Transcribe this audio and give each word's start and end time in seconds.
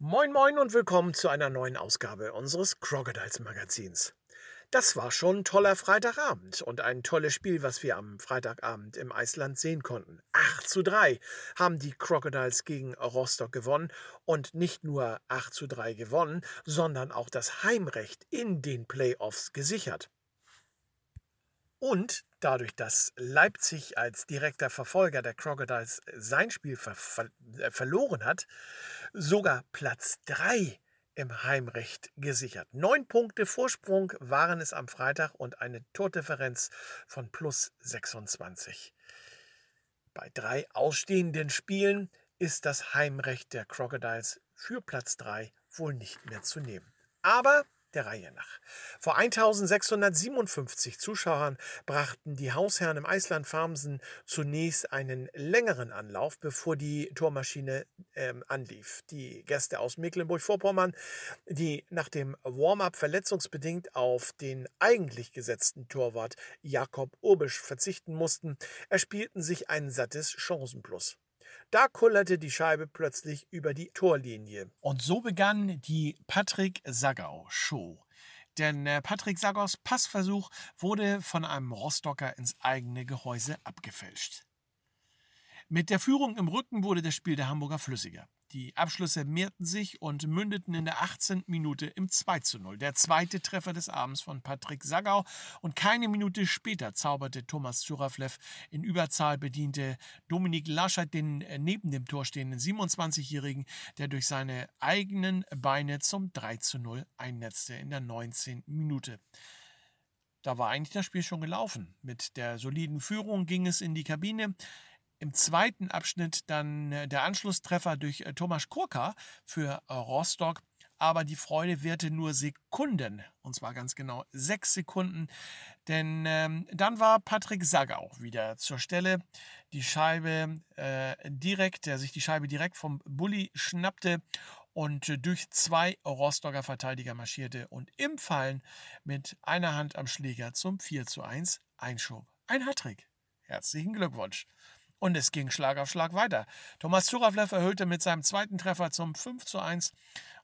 Moin 0.00 0.32
moin 0.32 0.60
und 0.60 0.74
willkommen 0.74 1.12
zu 1.12 1.28
einer 1.28 1.50
neuen 1.50 1.76
Ausgabe 1.76 2.32
unseres 2.32 2.78
Crocodiles 2.78 3.40
Magazins. 3.40 4.14
Das 4.70 4.94
war 4.94 5.10
schon 5.10 5.38
ein 5.38 5.44
toller 5.44 5.74
Freitagabend 5.74 6.62
und 6.62 6.80
ein 6.80 7.02
tolles 7.02 7.34
Spiel, 7.34 7.64
was 7.64 7.82
wir 7.82 7.96
am 7.96 8.20
Freitagabend 8.20 8.96
im 8.96 9.10
Eisland 9.10 9.58
sehen 9.58 9.82
konnten. 9.82 10.22
8 10.30 10.68
zu 10.68 10.82
3 10.82 11.18
haben 11.56 11.80
die 11.80 11.90
Crocodiles 11.90 12.64
gegen 12.64 12.94
Rostock 12.94 13.50
gewonnen 13.50 13.92
und 14.24 14.54
nicht 14.54 14.84
nur 14.84 15.20
8 15.26 15.52
zu 15.52 15.66
3 15.66 15.94
gewonnen, 15.94 16.42
sondern 16.64 17.10
auch 17.10 17.28
das 17.28 17.64
Heimrecht 17.64 18.24
in 18.30 18.62
den 18.62 18.86
Playoffs 18.86 19.52
gesichert. 19.52 20.10
Und 21.80 22.24
dadurch, 22.40 22.74
dass 22.74 23.12
Leipzig 23.16 23.98
als 23.98 24.26
direkter 24.26 24.70
Verfolger 24.70 25.22
der 25.22 25.34
Crocodiles 25.34 26.00
sein 26.14 26.50
Spiel 26.50 26.76
ver 26.76 26.94
ver 26.94 27.30
äh, 27.58 27.70
verloren 27.70 28.24
hat, 28.24 28.46
sogar 29.12 29.64
Platz 29.72 30.18
3 30.26 30.78
im 31.14 31.42
Heimrecht 31.42 32.10
gesichert. 32.16 32.68
Neun 32.72 33.06
Punkte 33.08 33.44
Vorsprung 33.44 34.12
waren 34.20 34.60
es 34.60 34.72
am 34.72 34.86
Freitag 34.86 35.34
und 35.34 35.60
eine 35.60 35.84
Tordifferenz 35.92 36.70
von 37.08 37.30
plus 37.30 37.72
26. 37.80 38.94
Bei 40.14 40.30
drei 40.32 40.66
ausstehenden 40.72 41.50
Spielen 41.50 42.10
ist 42.38 42.66
das 42.66 42.94
Heimrecht 42.94 43.52
der 43.52 43.64
Crocodiles 43.64 44.40
für 44.54 44.80
Platz 44.80 45.16
3 45.16 45.52
wohl 45.72 45.94
nicht 45.94 46.24
mehr 46.26 46.42
zu 46.42 46.60
nehmen. 46.60 46.92
Aber 47.22 47.64
der 47.94 48.06
Reihe 48.06 48.32
nach. 48.32 48.60
Vor 49.00 49.16
1657 49.16 50.98
Zuschauern 50.98 51.58
brachten 51.86 52.34
die 52.36 52.52
Hausherren 52.52 52.96
im 52.96 53.06
Eisland 53.06 53.46
Farmsen 53.46 54.00
zunächst 54.26 54.92
einen 54.92 55.28
längeren 55.34 55.92
Anlauf, 55.92 56.38
bevor 56.38 56.76
die 56.76 57.10
Tormaschine 57.14 57.86
ähm, 58.14 58.44
anlief. 58.48 59.02
Die 59.10 59.44
Gäste 59.44 59.80
aus 59.80 59.96
Mecklenburg-Vorpommern, 59.96 60.94
die 61.46 61.84
nach 61.90 62.08
dem 62.08 62.36
Warm-up 62.42 62.96
verletzungsbedingt 62.96 63.94
auf 63.94 64.32
den 64.32 64.68
eigentlich 64.78 65.32
gesetzten 65.32 65.88
Torwart 65.88 66.36
Jakob 66.62 67.16
Urbisch 67.20 67.60
verzichten 67.60 68.14
mussten, 68.14 68.58
erspielten 68.88 69.42
sich 69.42 69.70
ein 69.70 69.90
sattes 69.90 70.30
Chancenplus. 70.32 71.16
Da 71.70 71.88
kullerte 71.88 72.38
die 72.38 72.50
Scheibe 72.50 72.86
plötzlich 72.86 73.46
über 73.50 73.74
die 73.74 73.90
Torlinie. 73.90 74.70
Und 74.80 75.02
so 75.02 75.20
begann 75.20 75.80
die 75.82 76.16
Patrick 76.26 76.80
Sagau 76.84 77.46
Show. 77.50 78.02
Denn 78.58 78.86
äh, 78.86 79.00
Patrick 79.02 79.38
Sagaus 79.38 79.76
Passversuch 79.76 80.50
wurde 80.78 81.20
von 81.22 81.44
einem 81.44 81.72
Rostocker 81.72 82.36
ins 82.38 82.56
eigene 82.60 83.06
Gehäuse 83.06 83.56
abgefälscht. 83.64 84.44
Mit 85.68 85.90
der 85.90 86.00
Führung 86.00 86.36
im 86.36 86.48
Rücken 86.48 86.82
wurde 86.82 87.02
das 87.02 87.14
Spiel 87.14 87.36
der 87.36 87.48
Hamburger 87.48 87.78
flüssiger. 87.78 88.28
Die 88.52 88.74
Abschlüsse 88.76 89.26
mehrten 89.26 89.66
sich 89.66 90.00
und 90.00 90.26
mündeten 90.26 90.72
in 90.72 90.86
der 90.86 91.02
18. 91.02 91.44
Minute 91.46 91.84
im 91.84 92.08
2 92.08 92.40
zu 92.40 92.58
0. 92.58 92.78
Der 92.78 92.94
zweite 92.94 93.42
Treffer 93.42 93.74
des 93.74 93.90
Abends 93.90 94.22
von 94.22 94.40
Patrick 94.40 94.84
Sagau. 94.84 95.24
Und 95.60 95.76
keine 95.76 96.08
Minute 96.08 96.46
später 96.46 96.94
zauberte 96.94 97.46
Thomas 97.46 97.80
Zuraflev 97.80 98.38
in 98.70 98.84
Überzahl 98.84 99.36
bediente 99.36 99.98
Dominik 100.28 100.66
Laschet 100.66 101.12
den 101.12 101.42
äh, 101.42 101.58
neben 101.58 101.90
dem 101.90 102.06
Tor 102.06 102.24
stehenden 102.24 102.58
27-Jährigen, 102.58 103.66
der 103.98 104.08
durch 104.08 104.26
seine 104.26 104.68
eigenen 104.80 105.44
Beine 105.54 105.98
zum 105.98 106.32
3 106.32 106.56
zu 106.56 106.78
0 106.78 107.06
einnetzte 107.18 107.74
in 107.74 107.90
der 107.90 108.00
19. 108.00 108.62
Minute. 108.66 109.20
Da 110.40 110.56
war 110.56 110.70
eigentlich 110.70 110.94
das 110.94 111.04
Spiel 111.04 111.22
schon 111.22 111.42
gelaufen. 111.42 111.94
Mit 112.00 112.38
der 112.38 112.58
soliden 112.58 113.00
Führung 113.00 113.44
ging 113.44 113.66
es 113.66 113.82
in 113.82 113.94
die 113.94 114.04
Kabine. 114.04 114.54
Im 115.18 115.34
zweiten 115.34 115.90
Abschnitt 115.90 116.48
dann 116.48 116.92
äh, 116.92 117.08
der 117.08 117.24
Anschlusstreffer 117.24 117.96
durch 117.96 118.20
äh, 118.20 118.32
Thomas 118.34 118.68
Kurka 118.68 119.14
für 119.44 119.82
äh, 119.88 119.92
Rostock. 119.92 120.62
Aber 121.00 121.22
die 121.22 121.36
Freude 121.36 121.84
währte 121.84 122.10
nur 122.10 122.34
Sekunden, 122.34 123.22
und 123.42 123.54
zwar 123.54 123.72
ganz 123.72 123.94
genau 123.94 124.24
sechs 124.32 124.74
Sekunden, 124.74 125.28
denn 125.86 126.24
ähm, 126.26 126.66
dann 126.72 126.98
war 126.98 127.20
Patrick 127.20 127.64
Sagau 127.64 128.10
wieder 128.18 128.56
zur 128.56 128.80
Stelle. 128.80 129.20
Die 129.72 129.84
Scheibe 129.84 130.60
äh, 130.74 131.14
direkt, 131.24 131.86
der 131.86 131.98
sich 131.98 132.10
die 132.10 132.20
Scheibe 132.20 132.48
direkt 132.48 132.76
vom 132.76 133.00
Bulli 133.04 133.52
schnappte 133.54 134.20
und 134.72 135.24
durch 135.24 135.50
zwei 135.50 135.98
Rostocker 136.04 136.64
Verteidiger 136.64 137.14
marschierte 137.14 137.68
und 137.68 137.90
im 137.96 138.18
Fallen 138.18 138.62
mit 139.04 139.36
einer 139.42 139.74
Hand 139.74 139.96
am 139.96 140.08
Schläger 140.08 140.52
zum 140.52 140.80
4 140.80 141.06
zu 141.06 141.22
1 141.22 141.60
einschob. 141.76 142.26
Ein 142.48 142.66
Hattrick. 142.66 143.08
Herzlichen 143.42 143.92
Glückwunsch. 143.92 144.46
Und 144.98 145.16
es 145.16 145.30
ging 145.30 145.50
Schlag 145.50 145.78
auf 145.78 145.90
Schlag 145.90 146.12
weiter. 146.12 146.46
Thomas 146.80 147.06
Zuravlev 147.06 147.52
erhöhte 147.52 147.86
mit 147.86 148.02
seinem 148.02 148.22
zweiten 148.22 148.58
Treffer 148.58 148.90
zum 148.90 149.14
5 149.14 149.44
zu 149.44 149.60
1 149.60 149.92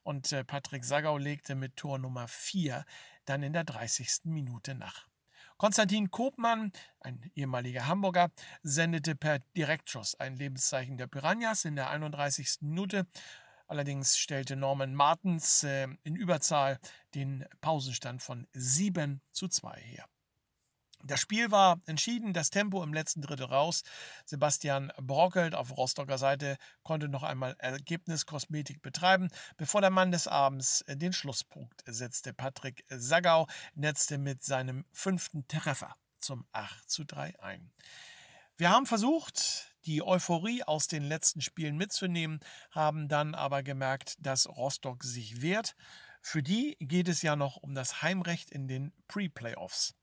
und 0.04 0.30
äh, 0.32 0.44
Patrick 0.44 0.84
Sagau 0.84 1.18
legte 1.18 1.54
mit 1.54 1.76
Tor 1.76 1.98
Nummer 1.98 2.28
4 2.28 2.84
dann 3.24 3.42
in 3.42 3.52
der 3.52 3.64
30. 3.64 4.20
Minute 4.24 4.74
nach. 4.74 5.08
Konstantin 5.56 6.10
Kopmann, 6.10 6.72
ein 7.00 7.30
ehemaliger 7.34 7.86
Hamburger, 7.86 8.30
sendete 8.62 9.14
per 9.14 9.38
Direktschuss 9.56 10.14
ein 10.16 10.36
Lebenszeichen 10.36 10.98
der 10.98 11.06
Piranhas 11.06 11.64
in 11.64 11.76
der 11.76 11.90
31. 11.90 12.58
Minute. 12.62 13.06
Allerdings 13.66 14.18
stellte 14.18 14.56
Norman 14.56 14.94
Martens 14.94 15.64
äh, 15.64 15.88
in 16.02 16.16
Überzahl 16.16 16.78
den 17.14 17.46
Pausenstand 17.60 18.22
von 18.22 18.46
7 18.52 19.20
zu 19.32 19.48
2 19.48 19.80
her. 19.80 20.06
Das 21.06 21.20
Spiel 21.20 21.50
war 21.50 21.82
entschieden, 21.84 22.32
das 22.32 22.48
Tempo 22.48 22.82
im 22.82 22.94
letzten 22.94 23.20
Drittel 23.20 23.44
raus. 23.44 23.82
Sebastian 24.24 24.90
Brockelt 24.96 25.54
auf 25.54 25.76
Rostocker 25.76 26.16
Seite 26.16 26.56
konnte 26.82 27.08
noch 27.08 27.22
einmal 27.22 27.54
Ergebniskosmetik 27.58 28.80
betreiben, 28.80 29.28
bevor 29.58 29.82
der 29.82 29.90
Mann 29.90 30.12
des 30.12 30.26
Abends 30.28 30.82
den 30.88 31.12
Schlusspunkt 31.12 31.82
setzte. 31.84 32.32
Patrick 32.32 32.86
Sagau 32.88 33.46
netzte 33.74 34.16
mit 34.16 34.44
seinem 34.44 34.86
fünften 34.92 35.46
Treffer 35.46 35.94
zum 36.20 36.46
8 36.52 36.88
zu 36.88 37.04
3 37.04 37.38
ein. 37.38 37.70
Wir 38.56 38.70
haben 38.70 38.86
versucht, 38.86 39.76
die 39.84 40.02
Euphorie 40.02 40.62
aus 40.62 40.86
den 40.86 41.02
letzten 41.02 41.42
Spielen 41.42 41.76
mitzunehmen, 41.76 42.40
haben 42.70 43.08
dann 43.08 43.34
aber 43.34 43.62
gemerkt, 43.62 44.14
dass 44.20 44.48
Rostock 44.48 45.04
sich 45.04 45.42
wehrt. 45.42 45.76
Für 46.22 46.42
die 46.42 46.78
geht 46.80 47.08
es 47.08 47.20
ja 47.20 47.36
noch 47.36 47.58
um 47.58 47.74
das 47.74 48.00
Heimrecht 48.00 48.50
in 48.50 48.68
den 48.68 48.94
Pre-Playoffs. 49.08 49.94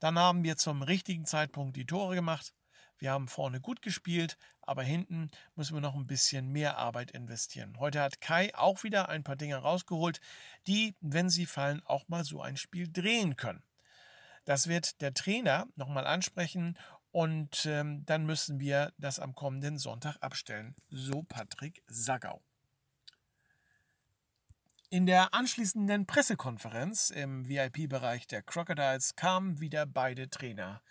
Dann 0.00 0.18
haben 0.18 0.44
wir 0.44 0.56
zum 0.56 0.82
richtigen 0.82 1.26
Zeitpunkt 1.26 1.76
die 1.76 1.86
Tore 1.86 2.14
gemacht. 2.14 2.54
Wir 2.98 3.10
haben 3.10 3.28
vorne 3.28 3.60
gut 3.60 3.82
gespielt, 3.82 4.38
aber 4.62 4.82
hinten 4.82 5.30
müssen 5.56 5.74
wir 5.74 5.80
noch 5.80 5.94
ein 5.94 6.06
bisschen 6.06 6.48
mehr 6.48 6.78
Arbeit 6.78 7.10
investieren. 7.10 7.78
Heute 7.78 8.00
hat 8.00 8.20
Kai 8.20 8.54
auch 8.54 8.82
wieder 8.82 9.08
ein 9.08 9.24
paar 9.24 9.36
Dinge 9.36 9.56
rausgeholt, 9.56 10.20
die, 10.66 10.94
wenn 11.00 11.28
sie 11.28 11.46
fallen, 11.46 11.82
auch 11.84 12.08
mal 12.08 12.24
so 12.24 12.40
ein 12.40 12.56
Spiel 12.56 12.90
drehen 12.90 13.36
können. 13.36 13.62
Das 14.44 14.68
wird 14.68 15.00
der 15.00 15.14
Trainer 15.14 15.66
nochmal 15.74 16.06
ansprechen 16.06 16.78
und 17.10 17.66
ähm, 17.66 18.04
dann 18.06 18.26
müssen 18.26 18.60
wir 18.60 18.92
das 18.98 19.18
am 19.18 19.34
kommenden 19.34 19.78
Sonntag 19.78 20.16
abstellen. 20.20 20.74
So 20.88 21.22
Patrick 21.22 21.82
Sagau. 21.86 22.42
In 24.94 25.06
der 25.06 25.34
anschließenden 25.34 26.06
Pressekonferenz 26.06 27.10
im 27.10 27.48
VIP-Bereich 27.48 28.28
der 28.28 28.42
Crocodiles 28.42 29.16
kamen 29.16 29.58
wieder 29.58 29.86
beide 29.86 30.30
Trainer 30.30 30.82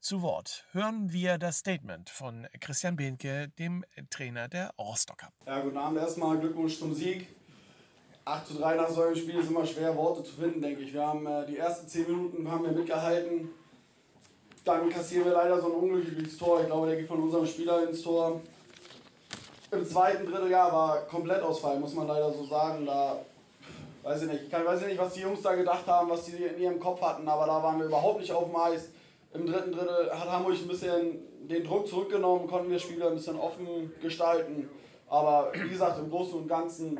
zu 0.00 0.22
Wort. 0.22 0.64
Hören 0.72 1.12
wir 1.12 1.36
das 1.36 1.58
Statement 1.58 2.08
von 2.08 2.46
Christian 2.60 2.96
Behnke, 2.96 3.52
dem 3.58 3.84
Trainer 4.08 4.48
der 4.48 4.72
Rostocker. 4.78 5.28
Ja, 5.46 5.60
guten 5.60 5.76
Abend 5.76 5.98
erstmal, 5.98 6.38
Glückwunsch 6.38 6.78
zum 6.78 6.94
Sieg. 6.94 7.28
8 8.24 8.46
zu 8.46 8.54
3 8.54 8.76
nach 8.76 8.88
so 8.88 9.02
einem 9.02 9.14
Spiel 9.14 9.38
ist 9.38 9.50
immer 9.50 9.66
schwer, 9.66 9.94
Worte 9.94 10.24
zu 10.24 10.32
finden, 10.36 10.62
denke 10.62 10.80
ich. 10.80 10.94
Wir 10.94 11.06
haben 11.06 11.26
äh, 11.26 11.44
die 11.44 11.58
ersten 11.58 11.86
10 11.86 12.06
Minuten 12.06 12.50
haben 12.50 12.64
wir 12.64 12.72
mitgehalten. 12.72 13.50
Dann 14.64 14.88
kassieren 14.88 15.26
wir 15.26 15.32
leider 15.34 15.60
so 15.60 15.66
ein 15.66 15.74
unglückliches 15.82 16.38
Tor. 16.38 16.62
Ich 16.62 16.66
glaube, 16.66 16.86
der 16.86 16.96
geht 16.96 17.08
von 17.08 17.22
unserem 17.22 17.44
Spieler 17.44 17.86
ins 17.86 18.00
Tor. 18.00 18.40
Im 19.70 19.86
zweiten 19.86 20.24
Dritteljahr 20.24 20.72
war 20.72 21.00
Komplettausfall, 21.02 21.78
muss 21.78 21.92
man 21.92 22.06
leider 22.06 22.32
so 22.32 22.46
sagen. 22.46 22.86
Da 22.86 23.20
weiß 24.02 24.22
ich 24.22 24.28
nicht, 24.28 24.42
ich 24.44 24.50
kann, 24.50 24.64
weiß 24.64 24.84
nicht, 24.86 24.98
was 24.98 25.14
die 25.14 25.20
Jungs 25.20 25.42
da 25.42 25.54
gedacht 25.54 25.86
haben, 25.86 26.10
was 26.10 26.24
die 26.24 26.32
in 26.32 26.60
ihrem 26.60 26.80
Kopf 26.80 27.00
hatten, 27.00 27.28
aber 27.28 27.46
da 27.46 27.62
waren 27.62 27.78
wir 27.78 27.86
überhaupt 27.86 28.20
nicht 28.20 28.32
auf 28.32 28.44
dem 28.44 28.56
Eis. 28.56 28.90
Im 29.32 29.46
dritten 29.46 29.72
Drittel 29.72 30.10
hat 30.12 30.30
Hamburg 30.30 30.54
ein 30.54 30.68
bisschen 30.68 31.20
den 31.48 31.64
Druck 31.64 31.86
zurückgenommen, 31.86 32.48
konnten 32.48 32.70
wir 32.70 32.78
Spieler 32.78 33.08
ein 33.08 33.14
bisschen 33.14 33.36
offen 33.36 33.92
gestalten. 34.00 34.68
Aber 35.08 35.52
wie 35.54 35.68
gesagt, 35.68 35.98
im 35.98 36.10
Großen 36.10 36.34
und 36.34 36.48
Ganzen 36.48 36.98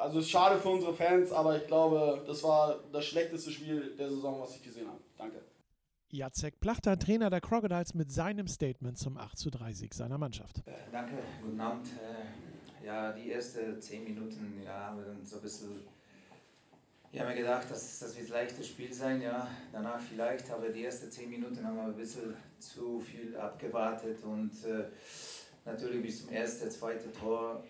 also 0.00 0.20
ist 0.20 0.30
schade 0.30 0.58
für 0.58 0.70
unsere 0.70 0.94
Fans, 0.94 1.30
aber 1.30 1.58
ich 1.58 1.66
glaube, 1.66 2.22
das 2.26 2.42
war 2.42 2.78
das 2.90 3.04
schlechteste 3.04 3.50
Spiel 3.50 3.94
der 3.98 4.08
Saison, 4.08 4.40
was 4.40 4.56
ich 4.56 4.62
gesehen 4.62 4.88
habe. 4.88 4.98
Danke. 5.18 5.42
Jacek 6.08 6.58
Plachter, 6.58 6.98
Trainer 6.98 7.30
der 7.30 7.40
Crocodiles, 7.40 7.94
mit 7.94 8.10
seinem 8.10 8.48
Statement 8.48 8.98
zum 8.98 9.18
8 9.18 9.38
zu 9.38 9.50
3 9.50 9.72
Sieg 9.74 9.94
seiner 9.94 10.18
Mannschaft. 10.18 10.58
Äh, 10.66 10.72
danke, 10.90 11.18
guten 11.42 11.60
Abend. 11.60 11.86
Äh, 11.86 12.86
ja, 12.86 13.12
die 13.12 13.30
ersten 13.30 13.80
10 13.80 14.04
Minuten 14.04 14.62
ja, 14.64 14.86
haben 14.86 14.98
wir 14.98 15.04
dann 15.04 15.24
so 15.24 15.36
ein 15.36 15.42
bisschen. 15.42 15.82
Ich 17.12 17.18
habe 17.18 17.30
mir 17.30 17.38
gedacht, 17.38 17.66
das, 17.68 17.98
das 17.98 18.16
wird 18.16 18.28
ein 18.28 18.32
leichtes 18.32 18.68
Spiel 18.68 18.92
sein, 18.92 19.20
ja. 19.20 19.48
Danach 19.72 20.00
vielleicht, 20.00 20.48
aber 20.52 20.68
die 20.68 20.84
ersten 20.84 21.10
10 21.10 21.28
Minuten 21.28 21.66
haben 21.66 21.74
wir 21.74 21.82
ein 21.82 21.96
bisschen 21.96 22.36
zu 22.60 23.00
viel 23.00 23.36
abgewartet 23.36 24.22
und 24.22 24.52
äh, 24.64 24.84
natürlich 25.64 26.02
bis 26.02 26.22
zum 26.22 26.32
ersten, 26.32 26.70
zweiten 26.70 27.12
Tor 27.12 27.64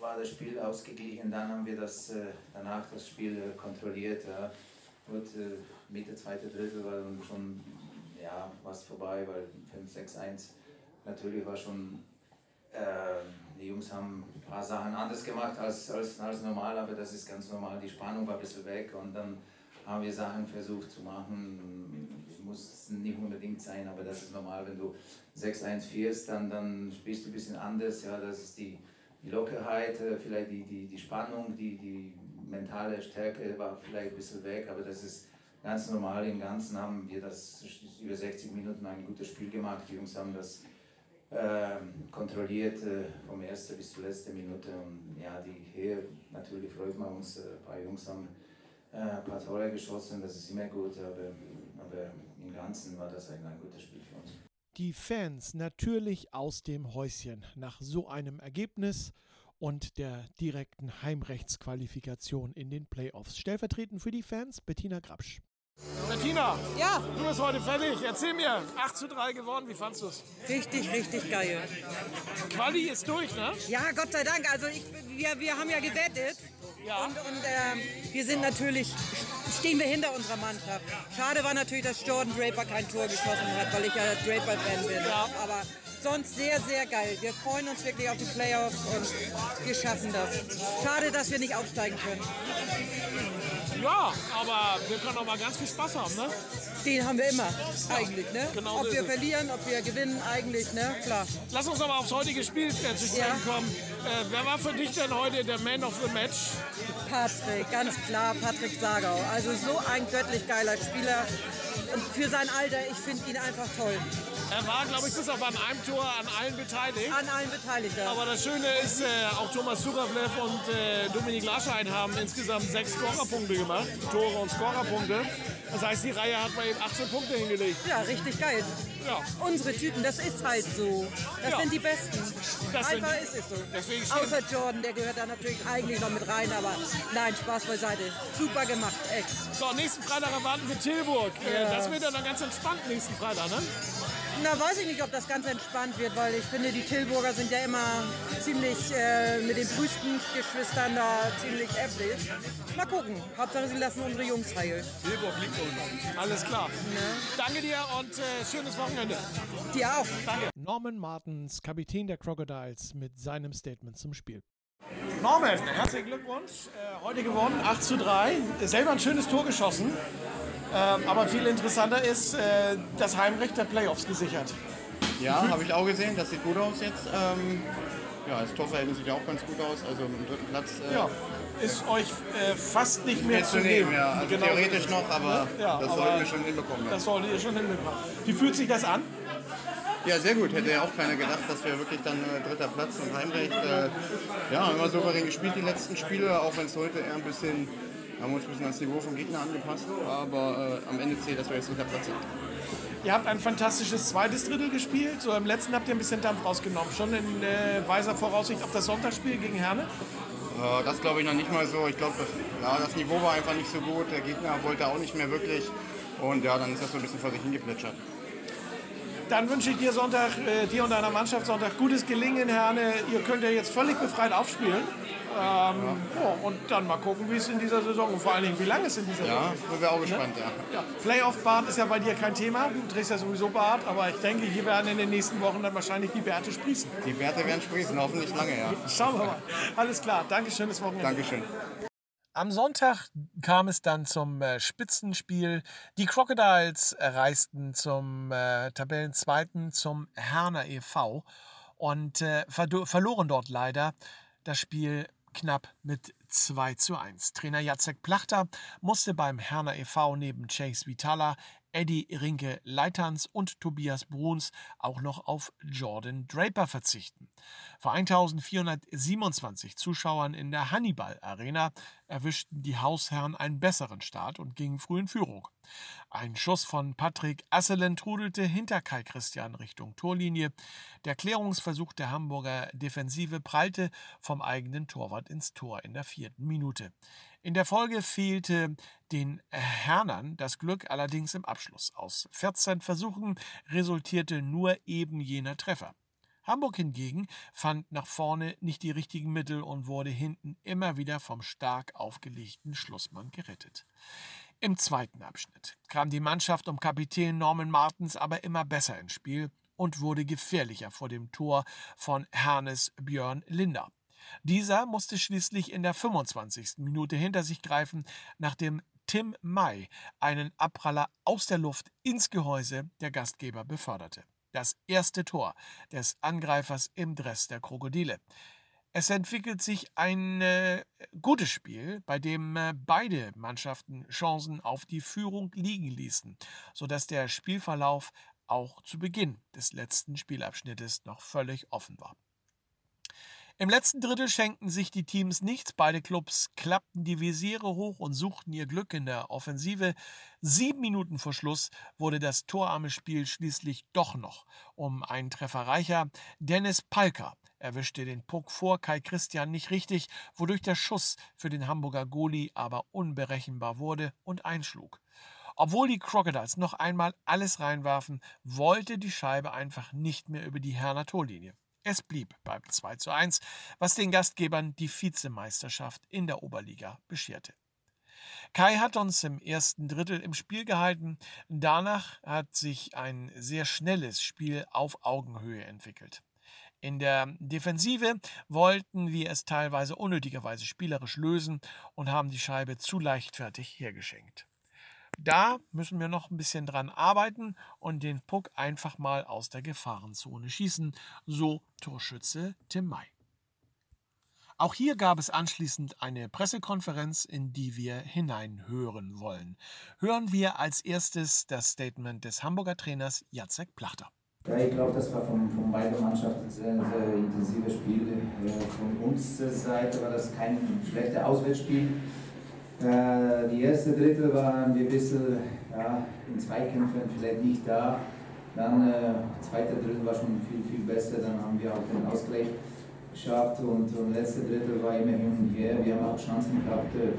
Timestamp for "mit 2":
255.82-256.74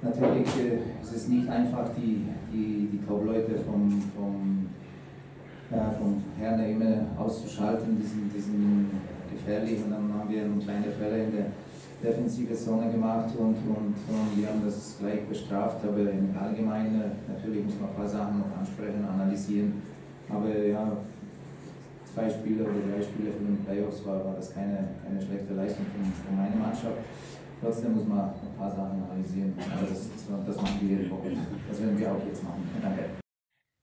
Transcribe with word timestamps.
natürlich 0.00 0.48
äh, 0.56 1.02
ist 1.02 1.14
es 1.14 1.28
nicht 1.28 1.48
einfach, 1.48 1.90
die, 1.96 2.24
die, 2.50 2.88
die 2.92 3.06
Top-Leute 3.06 3.56
vom, 3.58 4.02
vom, 4.16 4.68
äh, 5.70 5.98
vom 5.98 6.22
Herne 6.38 6.70
immer 6.70 7.06
auszuschalten. 7.18 7.98
Die 8.00 8.06
sind, 8.06 8.32
die 8.34 8.40
sind 8.40 8.90
gefährlich 9.30 9.84
und 9.84 9.90
dann 9.90 10.12
haben 10.18 10.30
wir 10.30 10.44
einen 10.44 10.60
kleinen 10.60 10.84
Fehler 10.84 11.24
in 11.24 11.32
der 11.32 11.46
defensive 12.04 12.54
Zone 12.54 12.90
gemacht 12.92 13.34
und, 13.36 13.56
und, 13.56 13.94
und 13.96 14.36
wir 14.36 14.48
haben 14.48 14.62
das 14.64 14.96
gleich 15.00 15.26
bestraft, 15.26 15.84
aber 15.84 16.00
im 16.00 16.36
Allgemeinen 16.38 17.12
natürlich 17.26 17.64
muss 17.64 17.80
man 17.80 17.90
ein 17.90 17.96
paar 17.96 18.08
Sachen 18.08 18.38
noch 18.40 18.58
ansprechen, 18.58 19.04
analysieren. 19.04 19.82
Aber 20.28 20.48
ja, 20.56 20.96
zwei 22.12 22.28
Spiele 22.30 22.64
oder 22.64 22.80
drei 22.92 23.02
Spiele 23.02 23.32
von 23.32 23.46
den 23.46 23.64
Playoffs 23.64 24.04
war, 24.04 24.24
war 24.24 24.34
das 24.34 24.52
keine, 24.52 24.88
keine 25.02 25.20
schlechte 25.20 25.54
Leistung 25.54 25.86
von, 25.86 26.04
von 26.26 26.36
meiner 26.36 26.56
Mannschaft. 26.56 26.98
Trotzdem 27.60 27.94
muss 27.94 28.06
man 28.06 28.18
ein 28.18 28.58
paar 28.58 28.70
Sachen 28.70 29.02
analysieren. 29.02 29.54
Aber 29.58 29.86
das, 29.86 30.08
das, 30.10 30.46
das 30.46 30.56
machen 30.56 30.78
wir 30.80 30.96
jede 30.98 31.10
Woche. 31.10 31.32
Das 31.68 31.80
werden 31.80 31.98
wir 31.98 32.12
auch 32.12 32.26
jetzt 32.26 32.44
machen. 32.44 32.68
Danke. 32.82 33.04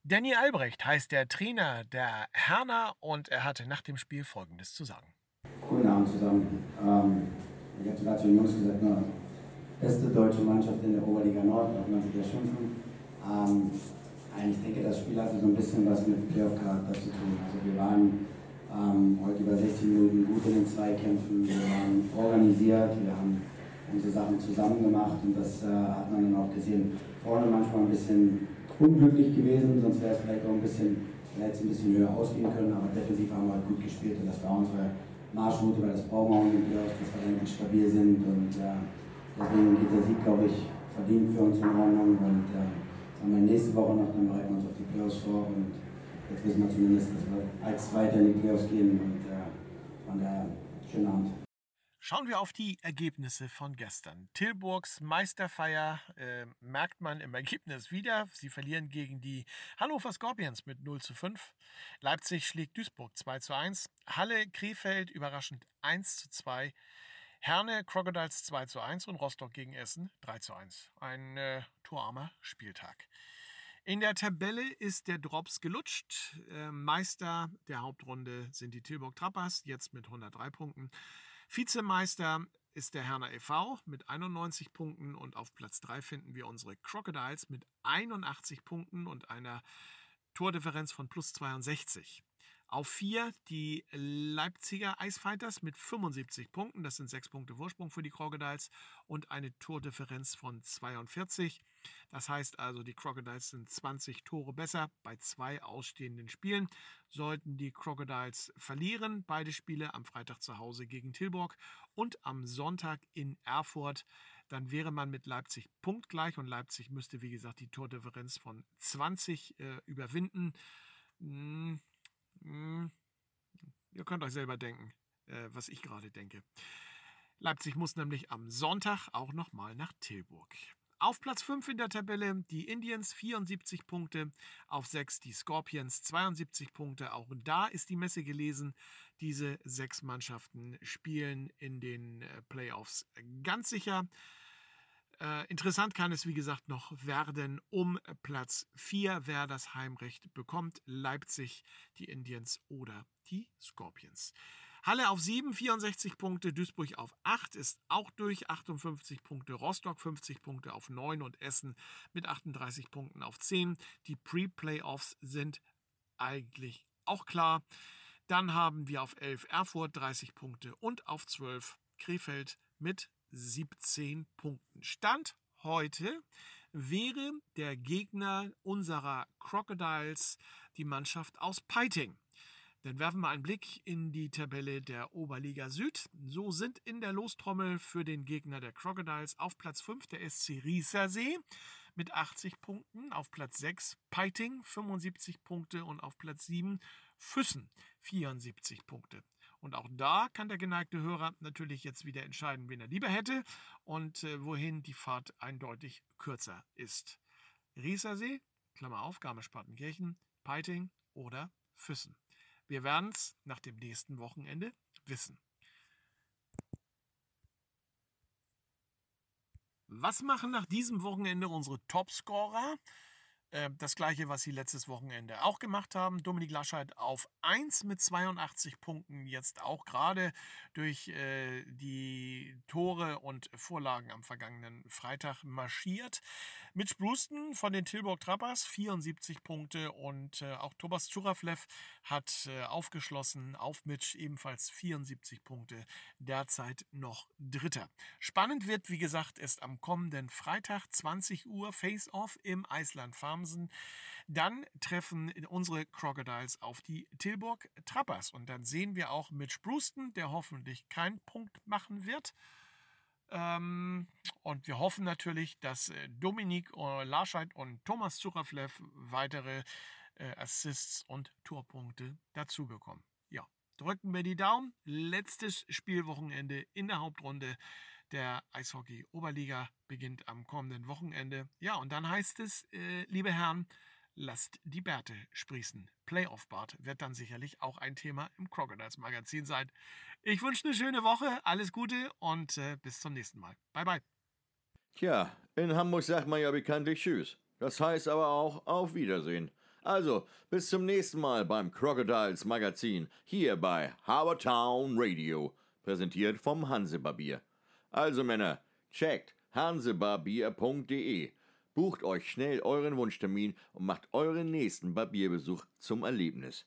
Danny 0.04 0.34
Albrecht 0.36 0.86
heißt 0.86 1.12
der 1.12 1.28
Trainer 1.28 1.84
der 1.86 2.28
Herner 2.34 2.94
und 3.00 3.30
er 3.30 3.44
hatte 3.44 3.68
nach 3.68 3.82
dem 3.82 3.98
Spiel 3.98 4.24
Folgendes 4.24 4.74
zu 4.74 4.84
sagen. 4.84 5.14
Guten 5.68 5.88
Abend 5.88 6.08
zusammen. 6.08 6.64
Ähm 6.84 7.28
ich 7.84 7.92
hatte 7.92 8.04
gerade 8.04 8.22
zu 8.22 8.28
den 8.28 8.38
Jungs 8.38 8.54
gesagt, 8.54 8.82
nur 8.82 8.98
beste 9.82 10.08
deutsche 10.08 10.42
Mannschaft 10.42 10.84
in 10.84 10.94
der 10.94 11.08
Oberliga 11.08 11.44
Nord, 11.44 11.74
auch 11.74 11.88
wenn 11.90 12.02
sie 12.06 12.18
da 12.18 12.24
schimpfen. 12.24 12.78
Ähm, 13.26 13.72
ich 14.42 14.62
denke, 14.64 14.88
das 14.88 15.00
Spiel 15.00 15.22
hatte 15.22 15.40
so 15.40 15.48
ein 15.48 15.56
bisschen 15.56 15.86
was 15.90 16.08
mit 16.08 16.32
Playoff-Charakter 16.32 16.94
zu 16.94 17.10
tun. 17.14 17.38
Also 17.46 17.58
wir 17.66 17.78
waren 17.78 18.26
ähm, 18.72 19.20
heute 19.26 19.44
über 19.44 19.58
60 19.58 19.84
Minuten 19.84 20.26
gut 20.34 20.46
in 20.48 20.64
den 20.64 20.68
Zweikämpfen, 20.68 21.44
wir 21.44 21.62
waren 21.68 22.08
organisiert, 22.16 22.96
wir 23.04 23.12
haben 23.12 23.42
unsere 23.92 24.12
Sachen 24.14 24.40
zusammen 24.40 24.82
gemacht 24.82 25.20
und 25.24 25.36
das 25.38 25.64
äh, 25.64 25.68
hat 25.68 26.12
man 26.12 26.32
dann 26.32 26.42
auch 26.42 26.54
gesehen. 26.54 26.94
Vorne 27.24 27.46
manchmal 27.52 27.84
ein 27.84 27.92
bisschen 27.92 28.48
unglücklich 28.80 29.36
gewesen, 29.36 29.82
sonst 29.82 30.02
wäre 30.02 30.14
es 30.14 30.22
vielleicht 30.22 30.46
auch 30.46 30.56
ein 30.56 30.62
bisschen, 30.62 30.98
es 31.38 31.62
ein 31.62 31.70
bisschen 31.70 31.98
höher 31.98 32.10
ausgehen 32.10 32.50
können, 32.56 32.74
aber 32.74 32.88
defensiv 32.96 33.30
haben 33.34 33.48
wir 33.48 33.54
halt 33.60 33.68
gut 33.68 33.84
gespielt 33.84 34.18
und 34.22 34.28
das 34.28 34.42
war 34.44 34.58
unsere 34.58 34.90
Marschroute, 35.34 35.82
weil 35.82 35.92
das 35.92 36.04
wir 36.10 36.18
auch 36.18 36.44
nicht, 36.44 36.68
dass 36.76 37.10
wir 37.16 37.22
eigentlich 37.24 37.54
stabil 37.54 37.88
sind 37.90 38.20
und 38.26 38.52
äh, 38.60 38.80
deswegen 39.40 39.80
geht 39.80 39.92
der 39.94 40.04
Sieg, 40.04 40.24
glaube 40.24 40.46
ich, 40.46 40.68
verdient 40.94 41.34
für 41.34 41.44
uns 41.44 41.58
in 41.58 41.64
Ordnung 41.64 42.18
und 42.20 42.46
äh, 42.52 42.68
sagen 43.20 43.32
wir 43.32 43.44
nächste 43.48 43.76
Woche 43.76 43.94
noch, 43.96 44.12
dann 44.12 44.28
bereiten 44.28 44.50
wir 44.50 44.58
uns 44.58 44.66
auf 44.66 44.78
die 44.78 44.88
Playoffs 44.92 45.18
vor 45.24 45.48
und 45.48 45.72
jetzt 46.30 46.46
wissen 46.46 46.64
wir 46.64 46.70
zumindest, 46.70 47.08
dass 47.16 47.24
wir 47.32 47.68
als 47.68 47.92
Zweiter 47.92 48.20
in 48.20 48.34
die 48.34 48.40
Playoffs 48.40 48.68
gehen 48.70 49.00
und 49.00 49.24
äh, 49.32 49.48
von 50.08 50.20
daher 50.20 50.48
schönen 50.92 51.08
Abend. 51.08 51.41
Schauen 52.04 52.28
wir 52.28 52.40
auf 52.40 52.52
die 52.52 52.80
Ergebnisse 52.82 53.48
von 53.48 53.76
gestern. 53.76 54.28
Tilburgs 54.34 55.02
Meisterfeier 55.02 56.02
äh, 56.18 56.48
merkt 56.60 57.00
man 57.00 57.22
im 57.22 57.36
Ergebnis 57.36 57.92
wieder. 57.92 58.28
Sie 58.34 58.50
verlieren 58.50 58.90
gegen 58.90 59.22
die 59.22 59.46
Hannover 59.78 60.12
Scorpions 60.12 60.66
mit 60.66 60.84
0 60.84 61.00
zu 61.00 61.14
5. 61.14 61.54
Leipzig 62.00 62.48
schlägt 62.48 62.76
Duisburg 62.76 63.16
2 63.16 63.38
zu 63.38 63.54
1. 63.54 63.88
Halle 64.08 64.50
Krefeld 64.50 65.12
überraschend 65.12 65.64
1 65.84 66.18
zu 66.18 66.30
2. 66.32 66.74
Herne 67.40 67.84
Crocodiles 67.84 68.46
2 68.46 68.66
zu 68.66 68.82
1 68.82 69.06
und 69.06 69.18
Rostock 69.18 69.54
gegen 69.54 69.74
Essen 69.74 70.10
3 70.22 70.40
zu 70.40 70.56
1. 70.56 70.90
Ein 71.00 71.38
äh, 71.38 71.62
torarmer 71.84 72.32
Spieltag. 72.42 73.08
In 73.84 74.00
der 74.00 74.16
Tabelle 74.16 74.68
ist 74.80 75.08
der 75.08 75.20
Drops 75.20 75.62
gelutscht. 75.62 76.36
Äh, 76.50 76.72
Meister 76.72 77.52
der 77.68 77.84
Hauptrunde 77.84 78.50
sind 78.52 78.74
die 78.74 78.82
Tilburg 78.82 79.16
Trappers, 79.16 79.62
jetzt 79.66 79.94
mit 79.94 80.06
103 80.06 80.50
Punkten. 80.50 80.90
Vizemeister 81.54 82.46
ist 82.74 82.94
der 82.94 83.04
Herner 83.04 83.34
e.V. 83.34 83.78
mit 83.86 84.08
91 84.08 84.72
Punkten 84.72 85.16
und 85.16 85.36
auf 85.36 85.54
Platz 85.54 85.82
3 85.82 86.02
finden 86.02 86.34
wir 86.34 86.48
unsere 86.48 86.78
Crocodiles 86.78 87.50
mit 87.50 87.66
81 87.84 88.64
Punkten 88.64 89.06
und 89.06 89.30
einer 89.30 89.62
Tordifferenz 90.34 90.94
von 90.94 91.10
plus 91.10 91.34
62. 91.34 92.24
Auf 92.74 92.88
4 92.88 93.34
die 93.50 93.84
Leipziger 93.92 95.02
Eisfighters 95.02 95.62
mit 95.62 95.78
75 95.78 96.54
Punkten. 96.54 96.84
Das 96.84 96.96
sind 96.96 97.10
6 97.10 97.28
Punkte 97.28 97.56
Vorsprung 97.56 97.90
für 97.90 98.02
die 98.02 98.10
Crocodiles 98.10 98.72
und 99.08 99.30
eine 99.30 99.52
Tordifferenz 99.60 100.36
von 100.36 100.64
42. 100.64 101.62
Das 102.12 102.30
heißt 102.30 102.60
also, 102.60 102.82
die 102.82 102.94
Crocodiles 102.94 103.50
sind 103.50 103.70
20 103.70 104.24
Tore 104.24 104.54
besser 104.54 104.90
bei 105.04 105.18
zwei 105.18 105.62
ausstehenden 105.62 106.30
Spielen. 106.30 106.70
Sollten 107.10 107.58
die 107.58 107.72
Crocodiles 107.72 108.54
verlieren, 108.56 109.26
beide 109.26 109.52
Spiele 109.52 109.94
am 109.94 110.06
Freitag 110.06 110.42
zu 110.42 110.58
Hause 110.58 110.88
gegen 110.88 111.12
Tilburg 111.12 111.58
und 111.94 112.26
am 112.26 112.48
Sonntag 112.48 113.02
in 113.14 113.38
Erfurt, 113.44 114.06
dann 114.48 114.72
wäre 114.72 114.92
man 114.92 115.10
mit 115.10 115.26
Leipzig 115.26 115.70
punktgleich 115.82 116.38
und 116.38 116.48
Leipzig 116.48 116.90
müsste, 116.90 117.22
wie 117.22 117.32
gesagt, 117.32 117.60
die 117.60 117.68
Tordifferenz 117.68 118.38
von 118.38 118.64
20 118.78 119.60
äh, 119.60 119.82
überwinden. 119.88 120.54
Hm 121.20 121.82
hm, 122.42 122.92
ihr 123.92 124.04
könnt 124.04 124.24
euch 124.24 124.34
selber 124.34 124.58
denken, 124.58 124.94
äh, 125.28 125.50
was 125.52 125.70
ich 125.70 125.82
gerade 125.82 126.12
denke. 126.12 126.44
Leipzig 127.40 127.76
muss 127.76 127.96
nämlich 127.96 128.32
am 128.32 128.50
Sonntag 128.50 129.08
auch 129.14 129.34
nochmal 129.34 129.76
nach 129.76 129.94
Tilburg. 130.00 130.56
Auf 131.00 131.20
Platz 131.20 131.42
5 131.42 131.70
in 131.70 131.78
der 131.78 131.90
Tabelle 131.90 132.46
die 132.52 132.68
Indians 132.68 133.12
74 133.14 133.88
Punkte, 133.88 134.32
auf 134.68 134.86
6 134.86 135.20
die 135.20 135.34
Scorpions 135.34 136.04
72 136.04 136.74
Punkte. 136.74 137.14
Auch 137.14 137.32
da 137.44 137.66
ist 137.66 137.90
die 137.90 137.96
Messe 137.96 138.24
gelesen. 138.24 138.76
Diese 139.20 139.58
sechs 139.64 140.04
Mannschaften 140.04 140.78
spielen 140.84 141.50
in 141.58 141.80
den 141.80 142.22
äh, 142.22 142.44
Playoffs 142.44 143.08
ganz 143.42 143.70
sicher. 143.70 144.08
Äh, 145.22 145.46
interessant 145.50 145.94
kann 145.94 146.12
es, 146.12 146.26
wie 146.26 146.34
gesagt, 146.34 146.68
noch 146.68 146.92
werden 147.06 147.62
um 147.70 148.00
Platz 148.24 148.68
4, 148.76 149.22
wer 149.28 149.46
das 149.46 149.76
Heimrecht 149.76 150.34
bekommt. 150.34 150.82
Leipzig, 150.86 151.64
die 152.00 152.06
Indians 152.06 152.60
oder 152.70 153.06
die 153.30 153.48
Scorpions. 153.62 154.34
Halle 154.82 155.12
auf 155.12 155.20
7, 155.20 155.54
64 155.54 156.18
Punkte. 156.18 156.54
Duisburg 156.54 156.98
auf 156.98 157.14
8 157.22 157.56
ist 157.56 157.80
auch 157.88 158.10
durch, 158.10 158.50
58 158.50 159.24
Punkte. 159.24 159.54
Rostock 159.54 160.02
50 160.02 160.42
Punkte 160.42 160.74
auf 160.74 160.90
9 160.90 161.22
und 161.22 161.40
Essen 161.40 161.76
mit 162.14 162.26
38 162.26 162.90
Punkten 162.90 163.22
auf 163.22 163.38
10. 163.38 163.78
Die 164.08 164.16
Pre-Playoffs 164.16 165.18
sind 165.22 165.62
eigentlich 166.18 166.88
auch 167.06 167.28
klar. 167.28 167.64
Dann 168.26 168.56
haben 168.56 168.88
wir 168.88 169.04
auf 169.04 169.16
11 169.18 169.46
Erfurt 169.50 169.96
30 169.96 170.34
Punkte 170.34 170.76
und 170.78 171.06
auf 171.06 171.28
12 171.28 171.78
Krefeld 172.00 172.58
mit 172.80 173.08
17 173.32 174.26
Punkten. 174.38 174.84
Stand 174.84 175.36
heute 175.64 176.22
wäre 176.74 177.32
der 177.58 177.76
Gegner 177.76 178.52
unserer 178.64 179.28
Crocodiles 179.40 180.38
die 180.78 180.86
Mannschaft 180.86 181.38
aus 181.40 181.62
Peiting. 181.62 182.18
Dann 182.84 182.98
werfen 182.98 183.20
wir 183.20 183.30
einen 183.30 183.44
Blick 183.44 183.82
in 183.86 184.12
die 184.12 184.32
Tabelle 184.32 184.82
der 184.82 185.14
Oberliga 185.14 185.70
Süd. 185.70 186.10
So 186.28 186.52
sind 186.52 186.80
in 186.86 187.00
der 187.00 187.14
Lostrommel 187.14 187.78
für 187.78 188.04
den 188.04 188.26
Gegner 188.26 188.60
der 188.60 188.72
Crocodiles 188.72 189.38
auf 189.38 189.58
Platz 189.58 189.82
5 189.82 190.08
der 190.08 190.28
SC 190.28 190.64
Riesersee 190.64 191.38
mit 191.96 192.14
80 192.14 192.60
Punkten, 192.62 193.14
auf 193.14 193.30
Platz 193.30 193.58
6 193.60 193.98
Peiting 194.10 194.64
75 194.64 195.44
Punkte 195.44 195.86
und 195.86 196.00
auf 196.00 196.18
Platz 196.18 196.46
7 196.48 196.80
Füssen 197.18 197.70
74 198.00 198.88
Punkte. 198.88 199.24
Und 199.62 199.76
auch 199.76 199.88
da 199.92 200.28
kann 200.34 200.50
der 200.50 200.58
geneigte 200.58 201.00
Hörer 201.02 201.36
natürlich 201.40 201.84
jetzt 201.84 202.04
wieder 202.04 202.24
entscheiden, 202.24 202.68
wen 202.68 202.82
er 202.82 202.88
lieber 202.88 203.08
hätte 203.08 203.44
und 203.84 204.24
äh, 204.24 204.44
wohin 204.44 204.82
die 204.82 204.94
Fahrt 204.94 205.34
eindeutig 205.40 206.04
kürzer 206.18 206.66
ist. 206.76 207.20
Riesersee, 207.76 208.42
Klammer 208.74 209.04
auf, 209.04 209.20
Garmisch-Partenkirchen, 209.20 210.20
Peiting 210.44 210.90
oder 211.14 211.52
Füssen. 211.76 212.18
Wir 212.68 212.84
werden 212.84 213.12
es 213.14 213.38
nach 213.44 213.60
dem 213.60 213.78
nächsten 213.78 214.18
Wochenende 214.18 214.74
wissen. 215.06 215.40
Was 219.88 220.22
machen 220.22 220.52
nach 220.52 220.66
diesem 220.66 221.04
Wochenende 221.04 221.50
unsere 221.50 221.86
Topscorer? 221.88 222.78
Äh, 223.52 223.70
das 223.78 223.96
gleiche, 223.96 224.30
was 224.30 224.42
sie 224.42 224.52
letztes 224.52 224.88
Wochenende 224.88 225.44
auch 225.44 225.60
gemacht 225.60 225.94
haben. 225.96 226.24
Dominik 226.24 226.52
Laschet 226.52 226.98
auf 226.98 227.28
1 227.42 227.84
mit 227.84 228.02
82 228.02 228.80
Punkten, 228.80 229.26
jetzt 229.26 229.62
auch 229.62 229.86
gerade 229.86 230.32
durch 230.74 231.10
äh, 231.10 231.64
die 231.68 232.56
Tore 232.68 233.20
und 233.20 233.50
Vorlagen 233.56 234.10
am 234.12 234.24
vergangenen 234.24 234.84
Freitag 234.88 235.44
marschiert. 235.44 236.22
Mitch 236.74 236.96
Bruston 236.98 237.54
von 237.54 237.74
den 237.74 237.84
Tilburg 237.84 238.22
Trappers 238.22 238.64
74 238.64 239.44
Punkte 239.44 239.92
und 239.92 240.42
äh, 240.42 240.54
auch 240.54 240.74
Thomas 240.76 241.08
Zuraflev 241.08 241.68
hat 242.06 242.48
äh, 242.48 242.64
aufgeschlossen 242.64 243.58
auf 243.58 243.86
Mitch 243.86 244.18
ebenfalls 244.18 244.70
74 244.70 245.44
Punkte, 245.44 245.86
derzeit 246.20 246.86
noch 246.92 247.28
Dritter. 247.40 247.90
Spannend 248.20 248.68
wird, 248.68 248.90
wie 248.90 248.98
gesagt, 248.98 249.38
erst 249.38 249.62
am 249.64 249.82
kommenden 249.82 250.30
Freitag 250.30 250.88
20 250.92 251.46
Uhr 251.48 251.74
Face-Off 251.74 252.40
im 252.44 252.66
Eisland 252.70 253.18
Farm 253.18 253.41
Amsen. 253.42 253.70
Dann 254.28 254.66
treffen 254.80 255.34
unsere 255.48 255.86
Crocodiles 255.86 256.62
auf 256.62 256.82
die 256.82 257.08
Tilburg 257.18 257.70
Trappers. 257.86 258.32
Und 258.32 258.48
dann 258.50 258.64
sehen 258.64 258.96
wir 258.96 259.10
auch 259.10 259.32
Mitch 259.32 259.58
Bruston, 259.62 260.14
der 260.14 260.32
hoffentlich 260.32 260.88
keinen 260.90 261.20
Punkt 261.22 261.60
machen 261.66 262.06
wird. 262.06 262.34
Ähm, 263.32 264.08
und 264.44 264.68
wir 264.68 264.78
hoffen 264.78 265.04
natürlich, 265.04 265.60
dass 265.60 265.90
äh, 265.90 266.10
Dominik 266.10 266.70
äh, 266.78 267.04
Larscheid 267.04 267.54
und 267.56 267.84
Thomas 267.84 268.18
Zuraflev 268.18 268.80
weitere 268.94 269.64
äh, 270.16 270.36
Assists 270.38 271.04
und 271.08 271.34
Torpunkte 271.44 272.18
dazu 272.34 272.68
bekommen. 272.68 273.04
Ja, 273.30 273.48
drücken 273.78 274.14
wir 274.14 274.24
die 274.24 274.36
Daumen. 274.36 274.74
Letztes 274.84 275.66
Spielwochenende 275.70 276.68
in 276.74 276.90
der 276.90 277.00
Hauptrunde 277.00 277.56
der 278.12 278.44
Eishockey-Oberliga 278.54 279.70
beginnt 279.88 280.28
am 280.28 280.46
kommenden 280.46 280.88
Wochenende. 280.88 281.50
Ja, 281.60 281.76
und 281.76 281.92
dann 281.92 282.10
heißt 282.10 282.40
es, 282.40 282.66
äh, 282.72 283.04
liebe 283.10 283.32
Herren, 283.32 283.68
lasst 284.16 284.60
die 284.64 284.82
Bärte 284.82 285.14
sprießen. 285.32 285.90
Playoff-Bart 286.06 286.76
wird 286.80 287.02
dann 287.02 287.14
sicherlich 287.14 287.62
auch 287.62 287.78
ein 287.78 287.96
Thema 287.96 288.30
im 288.38 288.50
Crocodiles 288.50 288.98
Magazin 288.98 289.46
sein. 289.46 289.72
Ich 290.24 290.42
wünsche 290.42 290.66
eine 290.66 290.74
schöne 290.74 291.04
Woche, 291.04 291.40
alles 291.44 291.72
Gute 291.72 292.12
und 292.20 292.58
äh, 292.58 292.78
bis 292.82 293.00
zum 293.00 293.14
nächsten 293.14 293.40
Mal. 293.40 293.56
Bye, 293.74 293.86
bye. 293.86 294.02
Tja, 294.96 295.36
in 295.56 295.74
Hamburg 295.74 296.04
sagt 296.04 296.28
man 296.28 296.42
ja 296.42 296.52
bekanntlich 296.52 297.02
Tschüss. 297.02 297.38
Das 297.60 297.80
heißt 297.80 298.08
aber 298.08 298.28
auch 298.28 298.66
Auf 298.68 298.94
Wiedersehen. 298.94 299.52
Also, 299.84 300.28
bis 300.50 300.70
zum 300.70 300.86
nächsten 300.86 301.20
Mal 301.20 301.46
beim 301.46 301.72
Crocodiles 301.72 302.46
Magazin 302.46 303.10
hier 303.24 303.56
bei 303.56 303.94
Habertown 304.04 304.96
Radio, 304.98 305.56
präsentiert 305.82 306.40
vom 306.40 306.70
Hansebarbier. 306.70 307.42
Also 307.92 308.24
Männer, 308.24 308.64
checkt 308.92 309.36
hansebarbier.de. 309.52 311.34
Bucht 311.74 312.04
euch 312.04 312.30
schnell 312.30 312.62
euren 312.62 312.96
Wunschtermin 312.96 313.54
und 313.74 313.86
macht 313.86 314.08
euren 314.14 314.50
nächsten 314.50 314.94
Barbierbesuch 314.94 315.66
zum 315.78 316.04
Erlebnis. 316.04 316.66